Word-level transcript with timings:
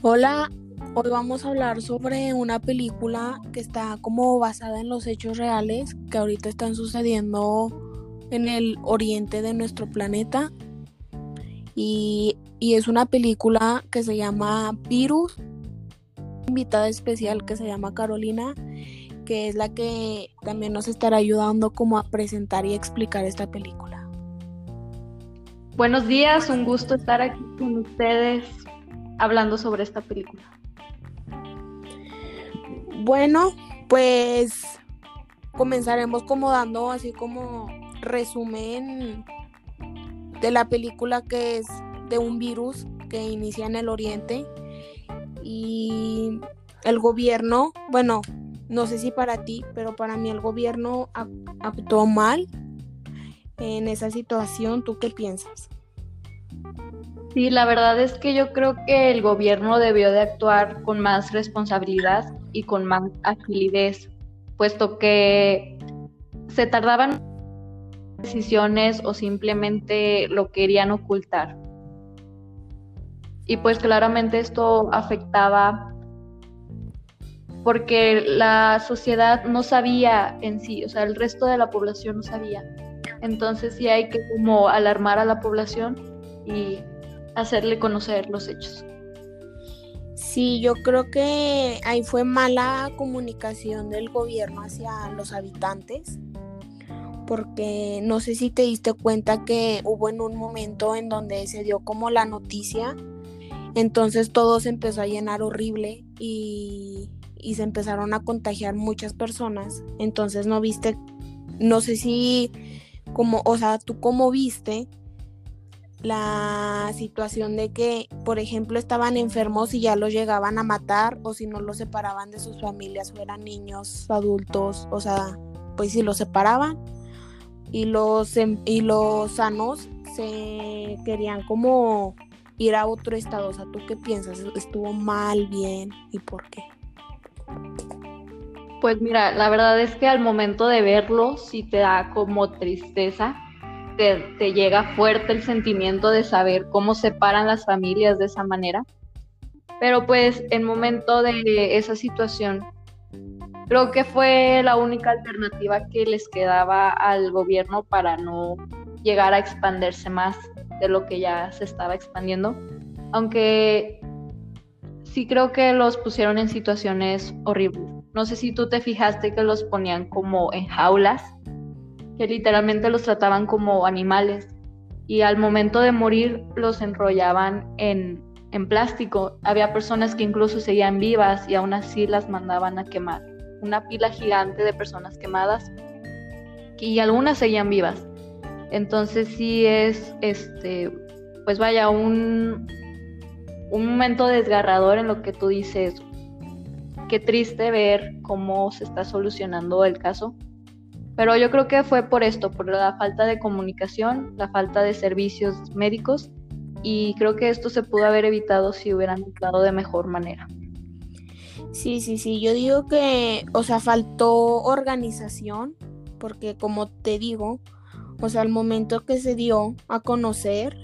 Hola, 0.00 0.48
hoy 0.94 1.10
vamos 1.10 1.44
a 1.44 1.48
hablar 1.48 1.82
sobre 1.82 2.32
una 2.32 2.60
película 2.60 3.40
que 3.52 3.58
está 3.58 3.98
como 4.00 4.38
basada 4.38 4.80
en 4.80 4.88
los 4.88 5.08
hechos 5.08 5.38
reales 5.38 5.96
que 6.08 6.18
ahorita 6.18 6.48
están 6.48 6.76
sucediendo 6.76 7.68
en 8.30 8.46
el 8.46 8.76
oriente 8.84 9.42
de 9.42 9.54
nuestro 9.54 9.90
planeta. 9.90 10.52
Y, 11.74 12.36
es 12.60 12.86
una 12.86 13.06
película 13.06 13.82
que 13.90 14.04
se 14.04 14.16
llama 14.16 14.70
Virus, 14.88 15.36
invitada 16.46 16.88
especial 16.88 17.44
que 17.44 17.56
se 17.56 17.66
llama 17.66 17.92
Carolina, 17.92 18.54
que 19.24 19.48
es 19.48 19.56
la 19.56 19.68
que 19.68 20.30
también 20.42 20.74
nos 20.74 20.86
estará 20.86 21.16
ayudando 21.16 21.70
como 21.70 21.98
a 21.98 22.04
presentar 22.04 22.66
y 22.66 22.74
explicar 22.74 23.24
esta 23.24 23.50
película. 23.50 24.08
Buenos 25.76 26.06
días, 26.06 26.48
un 26.50 26.64
gusto 26.64 26.94
estar 26.94 27.20
aquí 27.20 27.44
con 27.58 27.78
ustedes 27.78 28.44
hablando 29.18 29.58
sobre 29.58 29.82
esta 29.82 30.00
película? 30.00 30.42
Bueno, 33.04 33.52
pues 33.88 34.64
comenzaremos 35.52 36.22
como 36.24 36.50
dando 36.50 36.90
así 36.90 37.12
como 37.12 37.68
resumen 38.00 39.24
de 40.40 40.50
la 40.50 40.68
película 40.68 41.22
que 41.22 41.58
es 41.58 41.66
de 42.08 42.18
un 42.18 42.38
virus 42.38 42.86
que 43.08 43.22
inicia 43.22 43.66
en 43.66 43.76
el 43.76 43.88
oriente 43.88 44.46
y 45.42 46.40
el 46.84 46.98
gobierno, 46.98 47.72
bueno, 47.90 48.22
no 48.68 48.86
sé 48.86 48.98
si 48.98 49.10
para 49.10 49.44
ti, 49.44 49.64
pero 49.74 49.96
para 49.96 50.16
mí 50.16 50.30
el 50.30 50.40
gobierno 50.40 51.08
actuó 51.60 52.06
mal 52.06 52.46
en 53.56 53.88
esa 53.88 54.10
situación. 54.10 54.84
¿Tú 54.84 54.98
qué 54.98 55.10
piensas? 55.10 55.68
Sí, 57.38 57.50
la 57.50 57.66
verdad 57.66 58.00
es 58.00 58.14
que 58.14 58.34
yo 58.34 58.52
creo 58.52 58.74
que 58.84 59.12
el 59.12 59.22
gobierno 59.22 59.78
debió 59.78 60.10
de 60.10 60.22
actuar 60.22 60.82
con 60.82 60.98
más 60.98 61.30
responsabilidad 61.30 62.24
y 62.50 62.64
con 62.64 62.84
más 62.84 63.12
agilidad, 63.22 63.96
puesto 64.56 64.98
que 64.98 65.78
se 66.48 66.66
tardaban 66.66 67.22
decisiones 68.16 69.00
o 69.04 69.14
simplemente 69.14 70.26
lo 70.26 70.50
querían 70.50 70.90
ocultar. 70.90 71.56
Y 73.46 73.58
pues 73.58 73.78
claramente 73.78 74.40
esto 74.40 74.88
afectaba 74.92 75.94
porque 77.62 78.20
la 78.26 78.80
sociedad 78.80 79.44
no 79.44 79.62
sabía 79.62 80.36
en 80.40 80.58
sí, 80.58 80.84
o 80.84 80.88
sea, 80.88 81.04
el 81.04 81.14
resto 81.14 81.46
de 81.46 81.56
la 81.56 81.70
población 81.70 82.16
no 82.16 82.22
sabía. 82.24 82.64
Entonces 83.22 83.76
sí 83.76 83.86
hay 83.86 84.08
que 84.08 84.18
como 84.32 84.68
alarmar 84.68 85.20
a 85.20 85.24
la 85.24 85.38
población 85.38 85.94
y 86.44 86.80
hacerle 87.40 87.78
conocer 87.78 88.28
los 88.28 88.48
hechos. 88.48 88.84
Sí, 90.14 90.60
yo 90.60 90.74
creo 90.74 91.10
que 91.10 91.80
ahí 91.84 92.02
fue 92.02 92.24
mala 92.24 92.92
comunicación 92.96 93.88
del 93.88 94.10
gobierno 94.10 94.62
hacia 94.62 95.10
los 95.10 95.32
habitantes, 95.32 96.18
porque 97.26 98.00
no 98.02 98.20
sé 98.20 98.34
si 98.34 98.50
te 98.50 98.62
diste 98.62 98.92
cuenta 98.94 99.44
que 99.44 99.80
hubo 99.84 100.08
en 100.08 100.20
un 100.20 100.36
momento 100.36 100.96
en 100.96 101.08
donde 101.08 101.46
se 101.46 101.62
dio 101.62 101.80
como 101.80 102.10
la 102.10 102.24
noticia, 102.24 102.96
entonces 103.74 104.32
todo 104.32 104.58
se 104.60 104.70
empezó 104.70 105.02
a 105.02 105.06
llenar 105.06 105.40
horrible 105.40 106.04
y, 106.18 107.10
y 107.36 107.54
se 107.54 107.62
empezaron 107.62 108.12
a 108.12 108.24
contagiar 108.24 108.74
muchas 108.74 109.14
personas, 109.14 109.82
entonces 109.98 110.46
no 110.46 110.60
viste, 110.60 110.98
no 111.60 111.80
sé 111.80 111.96
si 111.96 112.50
como, 113.12 113.42
o 113.44 113.56
sea, 113.56 113.78
tú 113.78 114.00
cómo 114.00 114.30
viste 114.30 114.88
la 116.02 116.92
situación 116.94 117.56
de 117.56 117.72
que, 117.72 118.08
por 118.24 118.38
ejemplo, 118.38 118.78
estaban 118.78 119.16
enfermos 119.16 119.74
y 119.74 119.80
ya 119.80 119.96
los 119.96 120.12
llegaban 120.12 120.58
a 120.58 120.62
matar 120.62 121.18
o 121.22 121.34
si 121.34 121.46
no 121.46 121.60
los 121.60 121.78
separaban 121.78 122.30
de 122.30 122.38
sus 122.38 122.60
familias, 122.60 123.12
fueran 123.12 123.40
niños, 123.40 124.10
adultos, 124.10 124.86
o 124.90 125.00
sea, 125.00 125.36
pues 125.76 125.92
si 125.92 126.02
los 126.02 126.16
separaban 126.16 126.78
y 127.70 127.84
los, 127.84 128.36
y 128.64 128.80
los 128.80 129.32
sanos 129.32 129.88
se 130.14 130.98
querían 131.04 131.44
como 131.46 132.14
ir 132.58 132.74
a 132.74 132.86
otro 132.86 133.16
estado. 133.16 133.48
O 133.48 133.52
sea, 133.52 133.64
¿tú 133.72 133.80
qué 133.86 133.96
piensas? 133.96 134.40
¿Estuvo 134.54 134.92
mal, 134.92 135.46
bien 135.48 135.90
y 136.12 136.18
por 136.18 136.48
qué? 136.50 136.62
Pues 138.80 139.00
mira, 139.00 139.32
la 139.32 139.50
verdad 139.50 139.80
es 139.80 139.96
que 139.96 140.06
al 140.06 140.20
momento 140.20 140.68
de 140.68 140.82
verlo 140.82 141.36
sí 141.36 141.64
te 141.64 141.78
da 141.78 142.10
como 142.14 142.52
tristeza 142.52 143.36
te, 143.98 144.52
llega 144.52 144.94
fuerte 144.94 145.32
el 145.32 145.42
sentimiento 145.42 146.10
de 146.10 146.22
saber 146.22 146.66
cómo 146.70 146.94
separan 146.94 147.46
las 147.46 147.66
familias 147.66 148.18
de 148.18 148.26
esa 148.26 148.44
manera. 148.44 148.84
Pero 149.80 150.06
pues 150.06 150.42
en 150.50 150.62
momento 150.62 151.22
de 151.22 151.76
esa 151.76 151.94
situación, 151.94 152.64
creo 153.68 153.90
que 153.90 154.04
fue 154.04 154.62
la 154.64 154.76
única 154.76 155.10
alternativa 155.10 155.86
que 155.88 156.06
les 156.06 156.28
quedaba 156.28 156.90
al 156.90 157.30
gobierno 157.32 157.82
para 157.82 158.16
no 158.16 158.56
llegar 159.02 159.34
a 159.34 159.38
expandirse 159.38 160.08
más 160.08 160.36
de 160.80 160.88
lo 160.88 161.06
que 161.06 161.20
ya 161.20 161.52
se 161.52 161.64
estaba 161.64 161.94
expandiendo. 161.94 162.56
Aunque 163.12 164.00
sí 165.04 165.26
creo 165.26 165.52
que 165.52 165.72
los 165.72 165.96
pusieron 165.96 166.38
en 166.38 166.48
situaciones 166.48 167.34
horribles. 167.44 167.82
No 168.14 168.26
sé 168.26 168.36
si 168.36 168.52
tú 168.52 168.68
te 168.68 168.80
fijaste 168.80 169.34
que 169.34 169.42
los 169.42 169.64
ponían 169.64 170.08
como 170.08 170.52
en 170.52 170.66
jaulas 170.66 171.22
que 172.18 172.26
literalmente 172.26 172.90
los 172.90 173.02
trataban 173.02 173.46
como 173.46 173.86
animales 173.86 174.48
y 175.06 175.22
al 175.22 175.38
momento 175.38 175.80
de 175.80 175.92
morir 175.92 176.42
los 176.56 176.82
enrollaban 176.82 177.66
en, 177.78 178.26
plástico. 178.68 179.38
Había 179.44 179.72
personas 179.72 180.14
que 180.16 180.24
incluso 180.24 180.58
seguían 180.58 180.98
vivas 180.98 181.48
y 181.48 181.54
aún 181.54 181.72
así 181.72 182.06
las 182.06 182.28
mandaban 182.28 182.78
a 182.78 182.84
quemar. 182.84 183.22
Una 183.62 183.86
pila 183.86 184.10
gigante 184.10 184.64
de 184.64 184.72
personas 184.72 185.16
quemadas 185.16 185.70
y 186.78 186.98
algunas 186.98 187.38
seguían 187.38 187.70
vivas. 187.70 188.04
Entonces 188.72 189.28
sí 189.28 189.64
es, 189.64 190.14
este, 190.22 190.90
pues 191.44 191.58
vaya, 191.58 191.88
un, 191.88 192.66
un 193.70 193.86
momento 193.86 194.26
desgarrador 194.26 194.98
en 194.98 195.06
lo 195.06 195.22
que 195.22 195.32
tú 195.32 195.48
dices. 195.48 195.94
Qué 197.08 197.20
triste 197.20 197.70
ver 197.70 198.14
cómo 198.22 198.72
se 198.72 198.84
está 198.84 199.04
solucionando 199.04 199.84
el 199.84 199.98
caso 199.98 200.34
pero 201.18 201.36
yo 201.36 201.50
creo 201.50 201.66
que 201.66 201.82
fue 201.82 202.04
por 202.04 202.22
esto, 202.22 202.52
por 202.52 202.70
la 202.70 202.96
falta 202.96 203.26
de 203.26 203.40
comunicación, 203.40 204.34
la 204.36 204.50
falta 204.50 204.84
de 204.84 204.94
servicios 204.94 205.74
médicos 205.74 206.30
y 206.84 207.16
creo 207.18 207.34
que 207.34 207.48
esto 207.48 207.70
se 207.70 207.82
pudo 207.82 208.04
haber 208.04 208.24
evitado 208.24 208.72
si 208.72 208.94
hubieran 208.94 209.24
actuado 209.24 209.62
de 209.62 209.72
mejor 209.72 210.06
manera. 210.06 210.46
Sí, 211.72 212.00
sí, 212.00 212.18
sí, 212.18 212.40
yo 212.40 212.52
digo 212.52 212.86
que, 212.86 213.44
o 213.52 213.64
sea, 213.64 213.80
faltó 213.80 214.62
organización, 214.62 215.74
porque 216.20 216.56
como 216.56 216.88
te 216.88 217.18
digo, 217.18 217.58
o 218.20 218.28
sea, 218.28 218.42
al 218.42 218.48
momento 218.48 219.04
que 219.04 219.18
se 219.18 219.34
dio 219.34 219.74
a 219.88 219.98
conocer, 219.98 220.76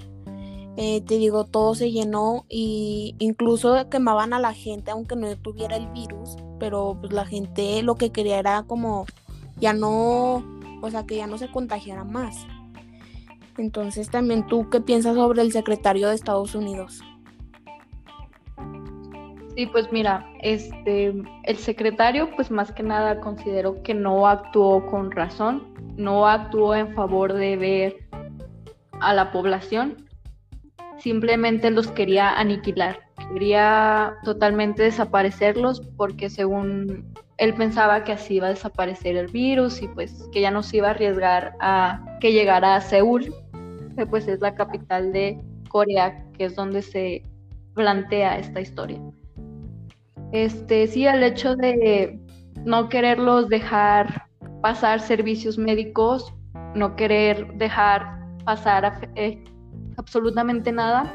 eh, 0.77 1.01
te 1.03 1.17
digo, 1.19 1.45
todo 1.45 1.77
se 1.77 1.93
llenó 1.93 2.45
y 2.49 3.15
incluso 3.21 3.89
quemaban 3.89 4.33
a 4.33 4.41
la 4.41 4.53
gente 4.53 4.91
aunque 4.91 5.15
no 5.15 5.37
tuviera 5.37 5.77
el 5.77 5.87
virus, 5.93 6.35
pero 6.59 6.99
pues 7.01 7.13
la 7.13 7.25
gente 7.25 7.81
lo 7.85 7.95
que 7.95 8.11
quería 8.11 8.41
era 8.41 8.65
como 8.65 9.07
ya 9.59 9.73
no, 9.73 10.45
o 10.83 10.91
sea, 10.91 11.07
que 11.07 11.17
ya 11.17 11.27
no 11.27 11.39
se 11.39 11.51
contagiara 11.51 12.05
más. 12.05 12.47
Entonces 13.57 14.11
también 14.11 14.47
tú, 14.47 14.69
¿qué 14.71 14.81
piensas 14.81 15.15
sobre 15.15 15.43
el 15.43 15.53
secretario 15.53 16.09
de 16.09 16.15
Estados 16.15 16.55
Unidos? 16.55 17.03
Sí, 19.57 19.67
pues 19.67 19.93
mira, 19.93 20.27
este, 20.41 21.15
el 21.45 21.57
secretario, 21.57 22.35
pues 22.35 22.51
más 22.51 22.73
que 22.73 22.83
nada 22.83 23.21
considero 23.21 23.81
que 23.85 23.95
no 23.95 24.27
actuó 24.27 24.85
con 24.87 25.13
razón, 25.13 25.73
no 25.97 26.27
actuó 26.27 26.75
en 26.75 26.93
favor 26.95 27.33
de 27.33 27.57
ver 27.57 28.09
a 29.01 29.15
la 29.15 29.31
población, 29.31 30.09
simplemente 30.99 31.71
los 31.71 31.89
quería 31.93 32.37
aniquilar, 32.37 32.99
quería 33.33 34.15
totalmente 34.25 34.83
desaparecerlos 34.83 35.81
porque 35.97 36.31
según 36.31 37.15
él 37.39 37.55
pensaba 37.55 38.05
que 38.05 38.13
así 38.13 38.35
iba 38.37 38.47
a 38.47 38.51
desaparecer 38.51 39.17
el 39.17 39.27
virus 39.29 39.83
y 39.83 39.89
pues 39.89 40.29
que 40.33 40.41
ya 40.41 40.51
no 40.51 40.63
se 40.63 40.79
iba 40.79 40.89
a 40.89 40.91
arriesgar 40.93 41.55
a 41.61 42.19
que 42.21 42.33
llegara 42.33 42.77
a 42.77 42.81
Seúl, 42.81 43.35
que 43.97 44.07
pues 44.07 44.29
es 44.29 44.41
la 44.41 44.55
capital 44.55 45.13
de 45.13 45.41
Corea, 45.69 46.25
que 46.39 46.45
es 46.45 46.55
donde 46.55 46.83
se 46.83 47.23
plantea 47.75 48.39
esta 48.39 48.61
historia. 48.61 49.01
Este, 50.33 50.87
sí, 50.87 51.07
el 51.07 51.23
hecho 51.23 51.57
de 51.57 52.19
no 52.65 52.89
quererlos 52.89 53.49
dejar 53.49 54.27
pasar 54.63 55.01
servicios 55.01 55.59
médicos, 55.59 56.33
no 56.75 56.97
querer 56.97 57.53
dejar 57.55 58.21
pasar 58.45 59.11
eh, 59.17 59.43
absolutamente 59.97 60.73
nada, 60.73 61.13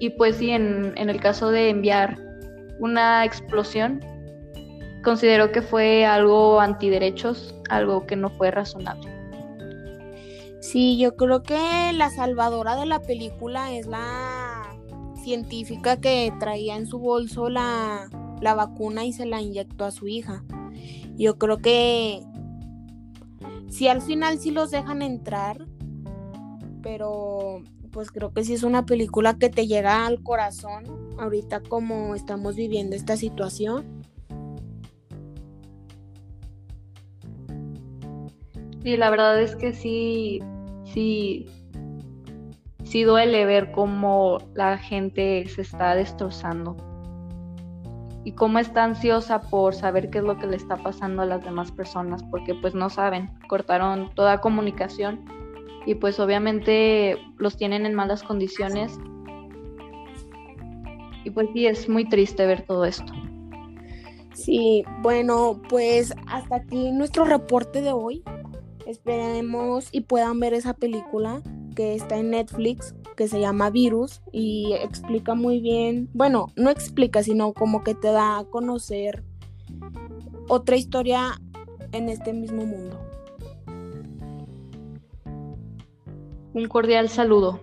y 0.00 0.10
pues 0.10 0.36
sí, 0.36 0.50
en, 0.50 0.92
en 0.96 1.08
el 1.08 1.20
caso 1.20 1.50
de 1.50 1.70
enviar 1.70 2.18
una 2.80 3.24
explosión, 3.24 4.00
considero 5.04 5.52
que 5.52 5.62
fue 5.62 6.04
algo 6.04 6.60
antiderechos, 6.60 7.54
algo 7.70 8.06
que 8.06 8.16
no 8.16 8.30
fue 8.30 8.50
razonable. 8.50 9.08
Sí, 10.60 10.98
yo 10.98 11.14
creo 11.14 11.42
que 11.42 11.92
la 11.92 12.10
salvadora 12.10 12.74
de 12.74 12.86
la 12.86 13.00
película 13.00 13.72
es 13.72 13.86
la 13.86 14.62
científica 15.22 16.00
que 16.00 16.32
traía 16.40 16.76
en 16.76 16.86
su 16.86 16.98
bolso 16.98 17.48
la, 17.48 18.08
la 18.40 18.54
vacuna 18.54 19.04
y 19.04 19.12
se 19.12 19.26
la 19.26 19.40
inyectó 19.40 19.84
a 19.84 19.90
su 19.90 20.08
hija. 20.08 20.42
Yo 21.16 21.38
creo 21.38 21.58
que 21.58 22.22
si 23.68 23.88
al 23.88 24.02
final 24.02 24.38
sí 24.38 24.50
los 24.50 24.70
dejan 24.70 25.02
entrar, 25.02 25.66
pero 26.82 27.62
pues 27.90 28.10
creo 28.10 28.32
que 28.32 28.44
sí 28.44 28.54
es 28.54 28.62
una 28.62 28.84
película 28.86 29.38
que 29.38 29.48
te 29.48 29.66
llega 29.66 30.06
al 30.06 30.22
corazón 30.22 30.84
ahorita 31.18 31.60
como 31.60 32.14
estamos 32.14 32.56
viviendo 32.56 32.96
esta 32.96 33.16
situación. 33.16 34.03
Sí, 38.84 38.98
la 38.98 39.08
verdad 39.08 39.40
es 39.40 39.56
que 39.56 39.72
sí, 39.72 40.42
sí, 40.84 41.46
sí 42.84 43.02
duele 43.02 43.46
ver 43.46 43.72
cómo 43.72 44.36
la 44.52 44.76
gente 44.76 45.48
se 45.48 45.62
está 45.62 45.94
destrozando 45.94 46.76
y 48.24 48.32
cómo 48.32 48.58
está 48.58 48.84
ansiosa 48.84 49.40
por 49.40 49.74
saber 49.74 50.10
qué 50.10 50.18
es 50.18 50.24
lo 50.24 50.36
que 50.36 50.46
le 50.46 50.56
está 50.56 50.76
pasando 50.76 51.22
a 51.22 51.24
las 51.24 51.42
demás 51.42 51.72
personas, 51.72 52.22
porque 52.24 52.54
pues 52.54 52.74
no 52.74 52.90
saben, 52.90 53.30
cortaron 53.48 54.10
toda 54.14 54.42
comunicación 54.42 55.24
y 55.86 55.94
pues 55.94 56.20
obviamente 56.20 57.18
los 57.38 57.56
tienen 57.56 57.86
en 57.86 57.94
malas 57.94 58.22
condiciones. 58.22 58.98
Y 61.24 61.30
pues 61.30 61.48
sí, 61.54 61.66
es 61.66 61.88
muy 61.88 62.06
triste 62.06 62.44
ver 62.44 62.66
todo 62.66 62.84
esto. 62.84 63.10
Sí, 64.34 64.84
bueno, 65.00 65.62
pues 65.70 66.12
hasta 66.26 66.56
aquí 66.56 66.92
nuestro 66.92 67.24
reporte 67.24 67.80
de 67.80 67.92
hoy. 67.92 68.22
Esperemos 68.86 69.88
y 69.92 70.02
puedan 70.02 70.40
ver 70.40 70.54
esa 70.54 70.74
película 70.74 71.42
que 71.74 71.94
está 71.94 72.16
en 72.18 72.30
Netflix, 72.30 72.94
que 73.16 73.28
se 73.28 73.40
llama 73.40 73.70
Virus 73.70 74.22
y 74.32 74.72
explica 74.74 75.34
muy 75.34 75.60
bien, 75.60 76.08
bueno, 76.12 76.52
no 76.56 76.70
explica, 76.70 77.22
sino 77.22 77.52
como 77.52 77.82
que 77.82 77.94
te 77.94 78.08
da 78.08 78.38
a 78.38 78.44
conocer 78.44 79.24
otra 80.48 80.76
historia 80.76 81.40
en 81.92 82.08
este 82.08 82.32
mismo 82.32 82.64
mundo. 82.64 83.00
Un 86.52 86.68
cordial 86.68 87.08
saludo. 87.08 87.60